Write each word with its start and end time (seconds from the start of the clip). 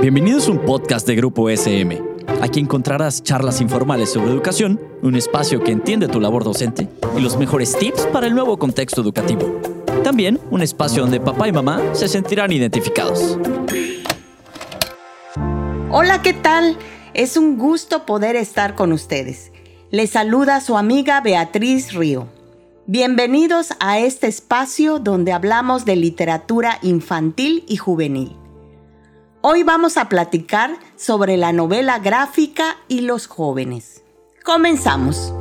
Bienvenidos 0.00 0.48
a 0.48 0.52
un 0.52 0.58
podcast 0.60 1.06
de 1.06 1.14
Grupo 1.14 1.48
SM. 1.48 2.02
Aquí 2.40 2.60
encontrarás 2.60 3.22
charlas 3.22 3.60
informales 3.60 4.10
sobre 4.10 4.30
educación, 4.30 4.80
un 5.02 5.14
espacio 5.14 5.62
que 5.62 5.72
entiende 5.72 6.08
tu 6.08 6.20
labor 6.20 6.44
docente 6.44 6.88
y 7.16 7.20
los 7.20 7.36
mejores 7.36 7.76
tips 7.78 8.06
para 8.06 8.26
el 8.26 8.34
nuevo 8.34 8.58
contexto 8.58 9.00
educativo. 9.00 9.60
También 10.02 10.40
un 10.50 10.62
espacio 10.62 11.02
donde 11.02 11.20
papá 11.20 11.48
y 11.48 11.52
mamá 11.52 11.80
se 11.92 12.08
sentirán 12.08 12.52
identificados. 12.52 13.38
Hola, 15.90 16.22
¿qué 16.22 16.32
tal? 16.32 16.76
Es 17.14 17.36
un 17.36 17.58
gusto 17.58 18.06
poder 18.06 18.36
estar 18.36 18.74
con 18.74 18.92
ustedes. 18.92 19.52
Les 19.90 20.10
saluda 20.10 20.60
su 20.60 20.76
amiga 20.76 21.20
Beatriz 21.20 21.92
Río. 21.92 22.26
Bienvenidos 22.86 23.74
a 23.78 24.00
este 24.00 24.26
espacio 24.26 24.98
donde 24.98 25.32
hablamos 25.32 25.84
de 25.84 25.94
literatura 25.96 26.78
infantil 26.82 27.64
y 27.68 27.76
juvenil. 27.76 28.41
Hoy 29.44 29.64
vamos 29.64 29.96
a 29.96 30.08
platicar 30.08 30.78
sobre 30.94 31.36
la 31.36 31.52
novela 31.52 31.98
gráfica 31.98 32.76
y 32.86 33.00
los 33.00 33.26
jóvenes. 33.26 34.04
Comenzamos. 34.44 35.34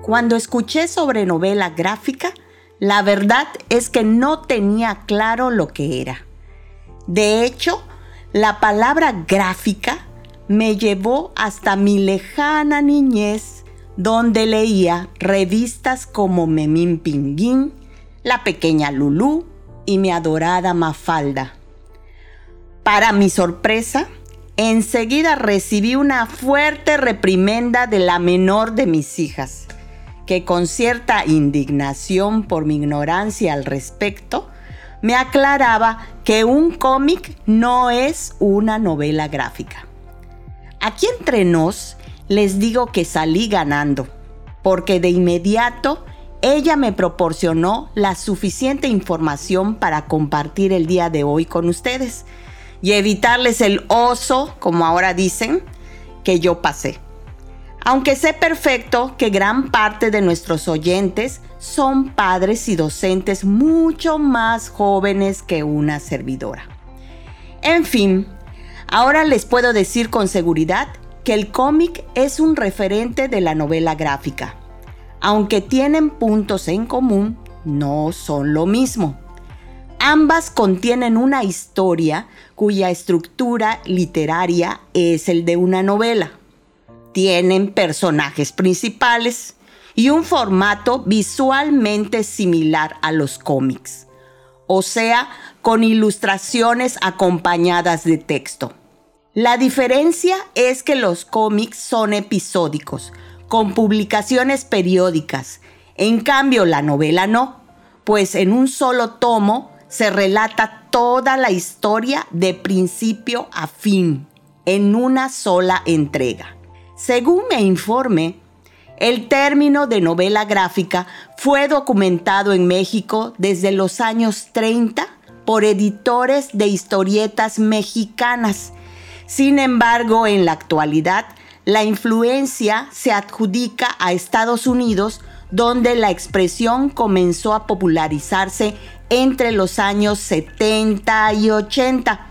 Cuando 0.00 0.36
escuché 0.36 0.86
sobre 0.86 1.26
novela 1.26 1.70
gráfica, 1.70 2.32
la 2.78 3.02
verdad 3.02 3.48
es 3.68 3.90
que 3.90 4.04
no 4.04 4.42
tenía 4.42 5.00
claro 5.06 5.50
lo 5.50 5.66
que 5.66 6.00
era. 6.00 6.24
De 7.08 7.44
hecho, 7.44 7.82
la 8.32 8.60
palabra 8.60 9.24
gráfica 9.26 10.06
me 10.46 10.76
llevó 10.76 11.32
hasta 11.34 11.74
mi 11.74 11.98
lejana 11.98 12.80
niñez, 12.80 13.64
donde 13.96 14.46
leía 14.46 15.08
revistas 15.18 16.06
como 16.06 16.46
Memín 16.46 17.00
Pinguín, 17.00 17.72
La 18.22 18.44
Pequeña 18.44 18.92
Lulú 18.92 19.46
y 19.84 19.98
Mi 19.98 20.12
Adorada 20.12 20.74
Mafalda. 20.74 21.54
Para 22.84 23.12
mi 23.12 23.30
sorpresa, 23.30 24.08
enseguida 24.58 25.36
recibí 25.36 25.96
una 25.96 26.26
fuerte 26.26 26.98
reprimenda 26.98 27.86
de 27.86 27.98
la 27.98 28.18
menor 28.18 28.72
de 28.72 28.86
mis 28.86 29.18
hijas, 29.18 29.66
que 30.26 30.44
con 30.44 30.66
cierta 30.66 31.24
indignación 31.24 32.42
por 32.42 32.66
mi 32.66 32.76
ignorancia 32.76 33.54
al 33.54 33.64
respecto, 33.64 34.50
me 35.00 35.14
aclaraba 35.14 36.06
que 36.24 36.44
un 36.44 36.72
cómic 36.72 37.38
no 37.46 37.88
es 37.88 38.36
una 38.38 38.78
novela 38.78 39.28
gráfica. 39.28 39.86
Aquí 40.78 41.06
entre 41.18 41.46
nos 41.46 41.96
les 42.28 42.58
digo 42.58 42.92
que 42.92 43.06
salí 43.06 43.48
ganando, 43.48 44.08
porque 44.62 45.00
de 45.00 45.08
inmediato 45.08 46.04
ella 46.42 46.76
me 46.76 46.92
proporcionó 46.92 47.88
la 47.94 48.14
suficiente 48.14 48.88
información 48.88 49.76
para 49.76 50.04
compartir 50.04 50.74
el 50.74 50.84
día 50.86 51.08
de 51.08 51.24
hoy 51.24 51.46
con 51.46 51.70
ustedes 51.70 52.26
y 52.84 52.92
evitarles 52.92 53.62
el 53.62 53.82
oso, 53.88 54.56
como 54.58 54.84
ahora 54.84 55.14
dicen, 55.14 55.62
que 56.22 56.38
yo 56.38 56.60
pasé. 56.60 57.00
Aunque 57.82 58.14
sé 58.14 58.34
perfecto 58.34 59.14
que 59.16 59.30
gran 59.30 59.70
parte 59.70 60.10
de 60.10 60.20
nuestros 60.20 60.68
oyentes 60.68 61.40
son 61.58 62.10
padres 62.10 62.68
y 62.68 62.76
docentes 62.76 63.42
mucho 63.46 64.18
más 64.18 64.68
jóvenes 64.68 65.42
que 65.42 65.62
una 65.64 65.98
servidora. 65.98 66.68
En 67.62 67.86
fin, 67.86 68.26
ahora 68.92 69.24
les 69.24 69.46
puedo 69.46 69.72
decir 69.72 70.10
con 70.10 70.28
seguridad 70.28 70.88
que 71.24 71.32
el 71.32 71.50
cómic 71.50 72.04
es 72.14 72.38
un 72.38 72.54
referente 72.54 73.28
de 73.28 73.40
la 73.40 73.54
novela 73.54 73.94
gráfica. 73.94 74.56
Aunque 75.22 75.62
tienen 75.62 76.10
puntos 76.10 76.68
en 76.68 76.84
común, 76.84 77.38
no 77.64 78.12
son 78.12 78.52
lo 78.52 78.66
mismo. 78.66 79.23
Ambas 79.98 80.50
contienen 80.50 81.16
una 81.16 81.44
historia 81.44 82.28
cuya 82.54 82.90
estructura 82.90 83.80
literaria 83.84 84.80
es 84.92 85.28
el 85.28 85.44
de 85.44 85.56
una 85.56 85.82
novela. 85.82 86.32
Tienen 87.12 87.72
personajes 87.72 88.52
principales 88.52 89.54
y 89.94 90.10
un 90.10 90.24
formato 90.24 91.00
visualmente 91.00 92.24
similar 92.24 92.96
a 93.02 93.12
los 93.12 93.38
cómics, 93.38 94.06
o 94.66 94.82
sea, 94.82 95.28
con 95.62 95.84
ilustraciones 95.84 96.98
acompañadas 97.00 98.04
de 98.04 98.18
texto. 98.18 98.72
La 99.32 99.56
diferencia 99.56 100.36
es 100.54 100.82
que 100.82 100.96
los 100.96 101.24
cómics 101.24 101.78
son 101.78 102.12
episódicos, 102.12 103.12
con 103.48 103.74
publicaciones 103.74 104.64
periódicas. 104.64 105.60
En 105.96 106.20
cambio, 106.20 106.64
la 106.64 106.82
novela 106.82 107.26
no, 107.26 107.60
pues 108.04 108.34
en 108.34 108.52
un 108.52 108.68
solo 108.68 109.10
tomo 109.10 109.73
se 109.94 110.10
relata 110.10 110.88
toda 110.90 111.36
la 111.36 111.52
historia 111.52 112.26
de 112.32 112.52
principio 112.52 113.48
a 113.52 113.68
fin 113.68 114.26
en 114.66 114.96
una 114.96 115.28
sola 115.28 115.84
entrega. 115.86 116.56
Según 116.96 117.44
me 117.48 117.62
informe, 117.62 118.40
el 118.96 119.28
término 119.28 119.86
de 119.86 120.00
novela 120.00 120.46
gráfica 120.46 121.06
fue 121.36 121.68
documentado 121.68 122.52
en 122.52 122.66
México 122.66 123.34
desde 123.38 123.70
los 123.70 124.00
años 124.00 124.48
30 124.50 125.06
por 125.44 125.62
editores 125.62 126.48
de 126.52 126.66
historietas 126.66 127.60
mexicanas. 127.60 128.72
Sin 129.26 129.60
embargo, 129.60 130.26
en 130.26 130.44
la 130.44 130.52
actualidad, 130.52 131.26
la 131.66 131.84
influencia 131.84 132.88
se 132.90 133.12
adjudica 133.12 133.94
a 134.00 134.12
Estados 134.12 134.66
Unidos, 134.66 135.20
donde 135.52 135.94
la 135.94 136.10
expresión 136.10 136.90
comenzó 136.90 137.54
a 137.54 137.68
popularizarse 137.68 138.74
entre 139.10 139.52
los 139.52 139.78
años 139.78 140.18
70 140.18 141.34
y 141.34 141.50
80, 141.50 142.26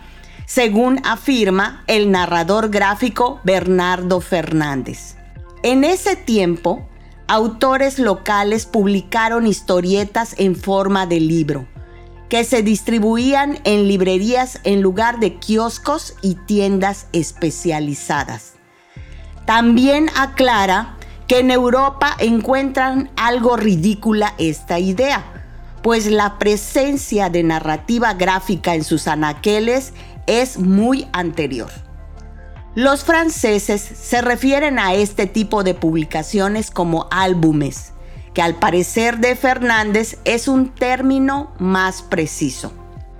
según 0.45 0.99
afirma 1.05 1.83
el 1.87 2.11
narrador 2.11 2.69
gráfico 2.69 3.39
Bernardo 3.43 4.21
Fernández. 4.21 5.15
En 5.63 5.83
ese 5.83 6.15
tiempo, 6.15 6.87
autores 7.27 7.99
locales 7.99 8.65
publicaron 8.65 9.47
historietas 9.47 10.35
en 10.37 10.55
forma 10.55 11.07
de 11.07 11.19
libro, 11.19 11.65
que 12.29 12.43
se 12.43 12.63
distribuían 12.63 13.59
en 13.63 13.87
librerías 13.87 14.59
en 14.63 14.81
lugar 14.81 15.19
de 15.19 15.35
kioscos 15.35 16.15
y 16.21 16.35
tiendas 16.35 17.07
especializadas. 17.13 18.53
También 19.45 20.09
aclara 20.15 20.97
que 21.27 21.39
en 21.39 21.51
Europa 21.51 22.15
encuentran 22.19 23.09
algo 23.15 23.55
ridícula 23.55 24.33
esta 24.37 24.79
idea, 24.79 25.32
pues 25.83 26.07
la 26.07 26.39
presencia 26.39 27.29
de 27.29 27.43
narrativa 27.43 28.13
gráfica 28.13 28.73
en 28.73 28.85
sus 28.85 29.07
anaqueles 29.07 29.93
es 30.25 30.57
muy 30.57 31.07
anterior. 31.11 31.69
Los 32.73 33.03
franceses 33.03 33.81
se 33.81 34.21
refieren 34.21 34.79
a 34.79 34.95
este 34.95 35.27
tipo 35.27 35.63
de 35.63 35.75
publicaciones 35.75 36.71
como 36.71 37.07
álbumes, 37.11 37.91
que 38.33 38.41
al 38.41 38.55
parecer 38.55 39.19
de 39.19 39.35
Fernández 39.35 40.17
es 40.23 40.47
un 40.47 40.69
término 40.69 41.51
más 41.59 42.01
preciso. 42.01 42.71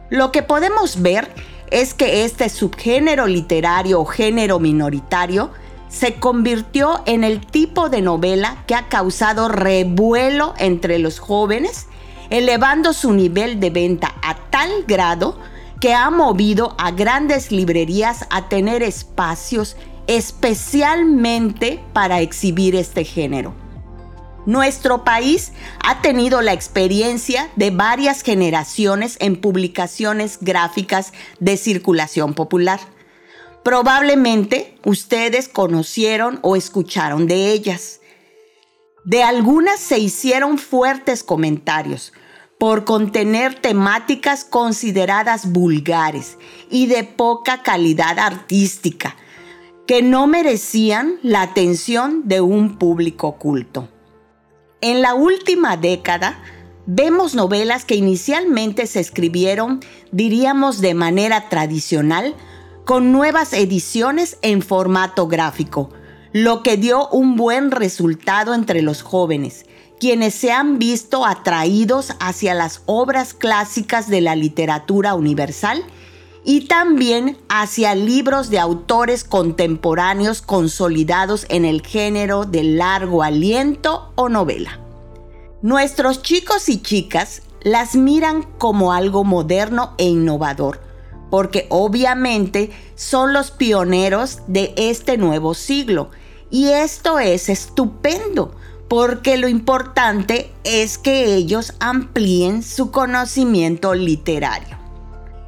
Lo 0.09 0.31
que 0.31 0.41
podemos 0.41 1.02
ver 1.02 1.29
es 1.69 1.94
que 1.94 2.23
este 2.23 2.47
subgénero 2.47 3.28
literario 3.28 4.00
o 4.00 4.06
género 4.06 4.59
minoritario 4.59 5.52
se 5.90 6.16
convirtió 6.16 7.03
en 7.06 7.23
el 7.23 7.46
tipo 7.46 7.90
de 7.90 8.02
novela 8.02 8.63
que 8.68 8.73
ha 8.73 8.88
causado 8.88 9.50
revuelo 9.50 10.53
entre 10.57 10.97
los 10.97 11.19
jóvenes 11.19 11.88
elevando 12.33 12.94
su 12.94 13.13
nivel 13.13 13.59
de 13.59 13.69
venta 13.69 14.16
a 14.23 14.35
tal 14.49 14.85
grado 14.88 15.39
que 15.79 15.94
ha 15.94 16.09
movido 16.09 16.75
a 16.79 16.89
grandes 16.89 17.51
librerías 17.51 18.25
a 18.31 18.49
tener 18.49 18.81
espacios 18.81 19.77
especialmente 20.07 21.79
para 21.93 22.22
exhibir 22.22 22.75
este 22.75 23.05
género. 23.05 23.53
Nuestro 24.47 25.03
país 25.03 25.51
ha 25.85 26.01
tenido 26.01 26.41
la 26.41 26.53
experiencia 26.53 27.51
de 27.55 27.69
varias 27.69 28.23
generaciones 28.23 29.16
en 29.19 29.39
publicaciones 29.39 30.39
gráficas 30.41 31.13
de 31.40 31.55
circulación 31.55 32.34
popular. 32.34 32.79
Probablemente 33.63 34.75
ustedes 34.84 35.47
conocieron 35.47 36.40
o 36.41 36.55
escucharon 36.55 37.28
de 37.28 37.52
ellas. 37.52 37.99
De 39.05 39.22
algunas 39.22 39.79
se 39.79 39.99
hicieron 39.99 40.58
fuertes 40.58 41.23
comentarios, 41.23 42.11
por 42.63 42.85
contener 42.85 43.55
temáticas 43.55 44.45
consideradas 44.45 45.51
vulgares 45.51 46.37
y 46.71 46.87
de 46.87 47.03
poca 47.03 47.61
calidad 47.61 48.17
artística, 48.17 49.17
que 49.85 50.01
no 50.01 50.27
merecían 50.27 51.15
la 51.23 51.41
atención 51.41 52.21
de 52.23 52.39
un 52.39 52.77
público 52.77 53.37
culto. 53.37 53.89
En 54.79 55.01
la 55.01 55.13
última 55.13 55.75
década, 55.75 56.41
vemos 56.85 57.35
novelas 57.35 57.83
que 57.83 57.95
inicialmente 57.95 58.87
se 58.87 59.01
escribieron, 59.01 59.81
diríamos 60.13 60.79
de 60.79 60.93
manera 60.93 61.49
tradicional, 61.49 62.33
con 62.85 63.11
nuevas 63.11 63.51
ediciones 63.51 64.37
en 64.41 64.61
formato 64.61 65.27
gráfico, 65.27 65.89
lo 66.31 66.63
que 66.63 66.77
dio 66.77 67.09
un 67.09 67.35
buen 67.35 67.71
resultado 67.71 68.53
entre 68.53 68.81
los 68.81 69.01
jóvenes 69.01 69.65
quienes 70.03 70.35
se 70.35 70.52
han 70.52 70.79
visto 70.79 71.26
atraídos 71.26 72.11
hacia 72.20 72.53
las 72.53 72.82
obras 72.88 73.34
clásicas 73.34 74.09
de 74.09 74.20
la 74.20 74.35
literatura 74.35 75.14
universal 75.16 75.82
y 76.44 76.67
también 76.67 77.38
hacia 77.47 77.96
libros 77.96 78.50
de 78.50 78.59
autores 78.59 79.23
contemporáneos 79.23 80.41
consolidados 80.41 81.46
en 81.47 81.64
el 81.64 81.82
género 81.82 82.44
de 82.44 82.66
largo 82.66 83.23
aliento 83.23 84.11
o 84.16 84.28
novela. 84.28 84.78
Nuestros 85.61 86.22
chicos 86.22 86.67
y 86.67 86.82
chicas 86.82 87.41
las 87.61 87.96
miran 87.96 88.44
como 88.58 88.91
algo 88.91 89.23
moderno 89.23 89.94
e 89.97 90.03
innovador, 90.03 90.82
porque 91.29 91.66
obviamente 91.70 92.72
son 92.96 93.32
los 93.32 93.52
pioneros 93.52 94.40
de 94.47 94.73
este 94.76 95.17
nuevo 95.17 95.53
siglo. 95.53 96.09
Y 96.52 96.72
esto 96.72 97.20
es 97.20 97.47
estupendo, 97.47 98.53
porque 98.93 99.37
lo 99.37 99.47
importante 99.47 100.51
es 100.63 100.99
que 100.99 101.34
ellos 101.34 101.73
amplíen 101.79 102.61
su 102.61 102.91
conocimiento 102.91 103.95
literario. 103.95 104.78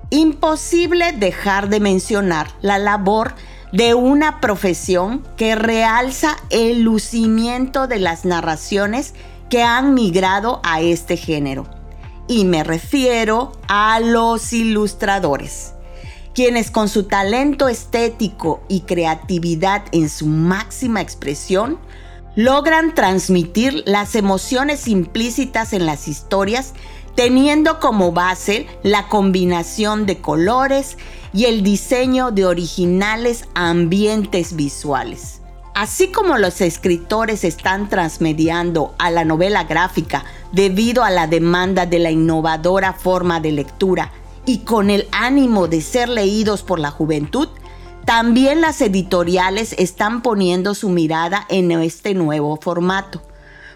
Imposible 0.09 1.11
dejar 1.11 1.69
de 1.69 1.79
mencionar 1.79 2.47
la 2.61 2.79
labor 2.79 3.35
de 3.71 3.93
una 3.93 4.41
profesión 4.41 5.23
que 5.37 5.53
realza 5.53 6.37
el 6.49 6.81
lucimiento 6.81 7.85
de 7.85 7.99
las 7.99 8.25
narraciones 8.25 9.13
que 9.51 9.61
han 9.61 9.93
migrado 9.93 10.59
a 10.63 10.81
este 10.81 11.15
género. 11.15 11.67
Y 12.27 12.45
me 12.45 12.63
refiero 12.63 13.51
a 13.67 13.99
los 13.99 14.53
ilustradores, 14.53 15.75
quienes 16.33 16.71
con 16.71 16.89
su 16.89 17.03
talento 17.03 17.67
estético 17.67 18.63
y 18.69 18.81
creatividad 18.81 19.83
en 19.91 20.09
su 20.09 20.25
máxima 20.25 20.99
expresión 20.99 21.77
logran 22.35 22.93
transmitir 22.93 23.83
las 23.85 24.15
emociones 24.15 24.87
implícitas 24.87 25.73
en 25.73 25.85
las 25.85 26.07
historias 26.07 26.73
teniendo 27.15 27.79
como 27.79 28.11
base 28.11 28.67
la 28.83 29.07
combinación 29.07 30.05
de 30.05 30.19
colores 30.19 30.97
y 31.33 31.45
el 31.45 31.63
diseño 31.63 32.31
de 32.31 32.45
originales 32.45 33.45
ambientes 33.55 34.55
visuales. 34.55 35.41
Así 35.73 36.09
como 36.09 36.37
los 36.37 36.61
escritores 36.61 37.43
están 37.43 37.89
transmediando 37.89 38.95
a 38.97 39.11
la 39.11 39.25
novela 39.25 39.65
gráfica 39.65 40.23
debido 40.51 41.03
a 41.03 41.09
la 41.09 41.27
demanda 41.27 41.85
de 41.85 41.99
la 41.99 42.11
innovadora 42.11 42.93
forma 42.93 43.39
de 43.41 43.51
lectura 43.51 44.11
y 44.45 44.59
con 44.59 44.89
el 44.89 45.07
ánimo 45.11 45.67
de 45.67 45.81
ser 45.81 46.07
leídos 46.07 46.63
por 46.63 46.79
la 46.79 46.91
juventud, 46.91 47.49
también 48.05 48.61
las 48.61 48.81
editoriales 48.81 49.73
están 49.79 50.21
poniendo 50.21 50.75
su 50.75 50.89
mirada 50.89 51.45
en 51.49 51.71
este 51.71 52.13
nuevo 52.13 52.57
formato, 52.61 53.21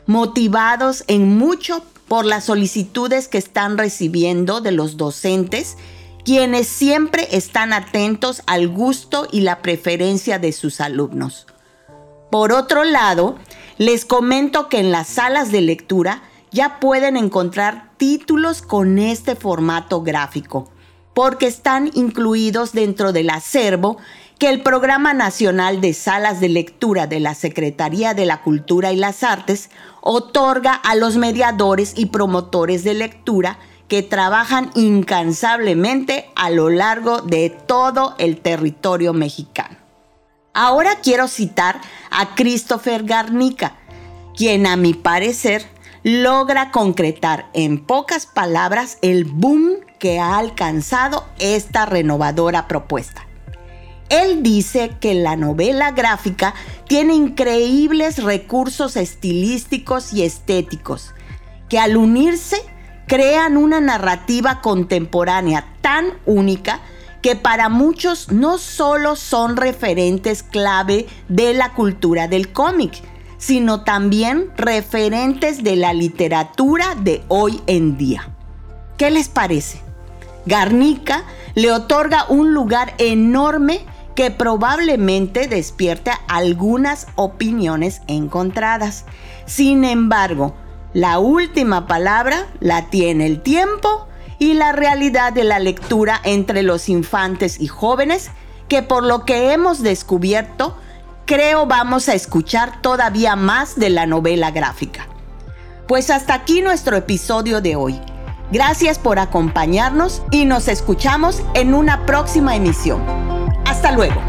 motivados 0.05 1.03
en 1.07 1.37
mucho 1.37 1.83
por 2.07 2.25
las 2.25 2.45
solicitudes 2.45 3.27
que 3.27 3.39
están 3.39 3.77
recibiendo 3.77 4.61
de 4.61 4.71
los 4.71 4.97
docentes, 4.97 5.77
quienes 6.23 6.67
siempre 6.67 7.27
están 7.31 7.73
atentos 7.73 8.43
al 8.45 8.67
gusto 8.67 9.27
y 9.31 9.41
la 9.41 9.63
preferencia 9.63 10.37
de 10.37 10.51
sus 10.51 10.79
alumnos. 10.79 11.47
Por 12.29 12.51
otro 12.51 12.83
lado, 12.83 13.35
les 13.79 14.05
comento 14.05 14.69
que 14.69 14.79
en 14.79 14.91
las 14.91 15.07
salas 15.07 15.51
de 15.51 15.61
lectura 15.61 16.21
ya 16.51 16.79
pueden 16.79 17.17
encontrar 17.17 17.89
títulos 17.97 18.61
con 18.61 18.99
este 18.99 19.35
formato 19.35 20.03
gráfico 20.03 20.69
porque 21.19 21.47
están 21.47 21.91
incluidos 21.95 22.71
dentro 22.71 23.11
del 23.11 23.29
acervo 23.29 23.97
que 24.37 24.47
el 24.47 24.61
Programa 24.63 25.13
Nacional 25.13 25.81
de 25.81 25.93
Salas 25.93 26.39
de 26.39 26.47
Lectura 26.47 27.07
de 27.07 27.19
la 27.19 27.35
Secretaría 27.35 28.13
de 28.13 28.25
la 28.25 28.41
Cultura 28.41 28.93
y 28.93 28.95
las 28.95 29.21
Artes 29.23 29.69
otorga 29.99 30.73
a 30.75 30.95
los 30.95 31.17
mediadores 31.17 31.91
y 31.97 32.05
promotores 32.05 32.85
de 32.85 32.93
lectura 32.93 33.59
que 33.89 34.01
trabajan 34.01 34.71
incansablemente 34.75 36.29
a 36.37 36.51
lo 36.51 36.69
largo 36.69 37.19
de 37.19 37.49
todo 37.49 38.15
el 38.17 38.39
territorio 38.39 39.11
mexicano. 39.11 39.75
Ahora 40.53 40.99
quiero 41.03 41.27
citar 41.27 41.81
a 42.11 42.33
Christopher 42.33 43.03
Garnica, 43.03 43.75
quien 44.37 44.65
a 44.65 44.77
mi 44.77 44.93
parecer 44.93 45.65
logra 46.03 46.71
concretar 46.71 47.49
en 47.53 47.85
pocas 47.85 48.25
palabras 48.25 48.97
el 49.01 49.25
boom 49.25 49.77
que 49.99 50.19
ha 50.19 50.37
alcanzado 50.37 51.25
esta 51.39 51.85
renovadora 51.85 52.67
propuesta. 52.67 53.25
Él 54.09 54.41
dice 54.41 54.91
que 54.99 55.13
la 55.13 55.35
novela 55.35 55.91
gráfica 55.91 56.55
tiene 56.87 57.13
increíbles 57.13 58.23
recursos 58.23 58.95
estilísticos 58.97 60.13
y 60.13 60.23
estéticos, 60.23 61.13
que 61.67 61.79
al 61.79 61.95
unirse 61.95 62.57
crean 63.05 63.57
una 63.57 63.79
narrativa 63.79 64.61
contemporánea 64.61 65.65
tan 65.81 66.13
única 66.25 66.79
que 67.21 67.35
para 67.35 67.69
muchos 67.69 68.31
no 68.31 68.57
solo 68.57 69.15
son 69.15 69.57
referentes 69.57 70.41
clave 70.41 71.07
de 71.27 71.53
la 71.53 71.73
cultura 71.73 72.27
del 72.27 72.51
cómic, 72.51 73.03
sino 73.39 73.81
también 73.83 74.51
referentes 74.57 75.63
de 75.63 75.77
la 75.77 75.93
literatura 75.93 76.93
de 76.95 77.23
hoy 77.29 77.59
en 77.65 77.97
día. 77.97 78.29
¿Qué 78.97 79.09
les 79.09 79.29
parece? 79.29 79.81
Garnica 80.45 81.23
le 81.55 81.71
otorga 81.71 82.25
un 82.27 82.53
lugar 82.53 82.93
enorme 82.97 83.79
que 84.13 84.29
probablemente 84.29 85.47
despierte 85.47 86.11
algunas 86.27 87.07
opiniones 87.15 88.01
encontradas. 88.07 89.05
Sin 89.45 89.85
embargo, 89.85 90.53
la 90.93 91.19
última 91.19 91.87
palabra 91.87 92.47
la 92.59 92.89
tiene 92.89 93.25
el 93.25 93.41
tiempo 93.41 94.07
y 94.37 94.53
la 94.53 94.73
realidad 94.73 95.31
de 95.31 95.45
la 95.45 95.59
lectura 95.59 96.19
entre 96.25 96.63
los 96.63 96.89
infantes 96.89 97.59
y 97.61 97.67
jóvenes, 97.67 98.31
que 98.67 98.83
por 98.83 99.03
lo 99.03 99.23
que 99.23 99.53
hemos 99.53 99.81
descubierto, 99.81 100.75
creo 101.29 101.67
vamos 101.67 102.09
a 102.09 102.15
escuchar 102.15 102.81
todavía 102.81 103.35
más 103.35 103.75
de 103.75 103.91
la 103.91 104.07
novela 104.07 104.49
gráfica. 104.49 105.07
Pues 105.87 106.09
hasta 106.09 106.33
aquí 106.33 106.63
nuestro 106.63 106.97
episodio 106.97 107.61
de 107.61 107.75
hoy. 107.75 108.01
Gracias 108.51 108.97
por 108.97 109.19
acompañarnos 109.19 110.23
y 110.31 110.45
nos 110.45 110.67
escuchamos 110.67 111.43
en 111.53 111.75
una 111.75 112.07
próxima 112.07 112.55
emisión. 112.55 113.03
Hasta 113.63 113.91
luego. 113.91 114.19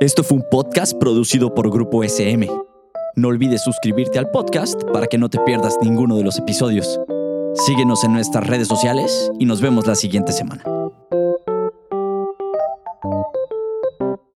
Esto 0.00 0.24
fue 0.24 0.38
un 0.38 0.44
podcast 0.50 0.98
producido 0.98 1.54
por 1.54 1.70
Grupo 1.70 2.02
SM. 2.02 2.50
No 3.14 3.28
olvides 3.28 3.62
suscribirte 3.62 4.18
al 4.18 4.30
podcast 4.30 4.82
para 4.92 5.06
que 5.06 5.18
no 5.18 5.28
te 5.28 5.38
pierdas 5.40 5.76
ninguno 5.80 6.16
de 6.16 6.24
los 6.24 6.38
episodios. 6.38 6.98
Síguenos 7.54 8.04
en 8.04 8.12
nuestras 8.12 8.46
redes 8.46 8.68
sociales 8.68 9.30
y 9.38 9.44
nos 9.44 9.60
vemos 9.60 9.86
la 9.86 9.94
siguiente 9.94 10.32
semana. 10.32 10.62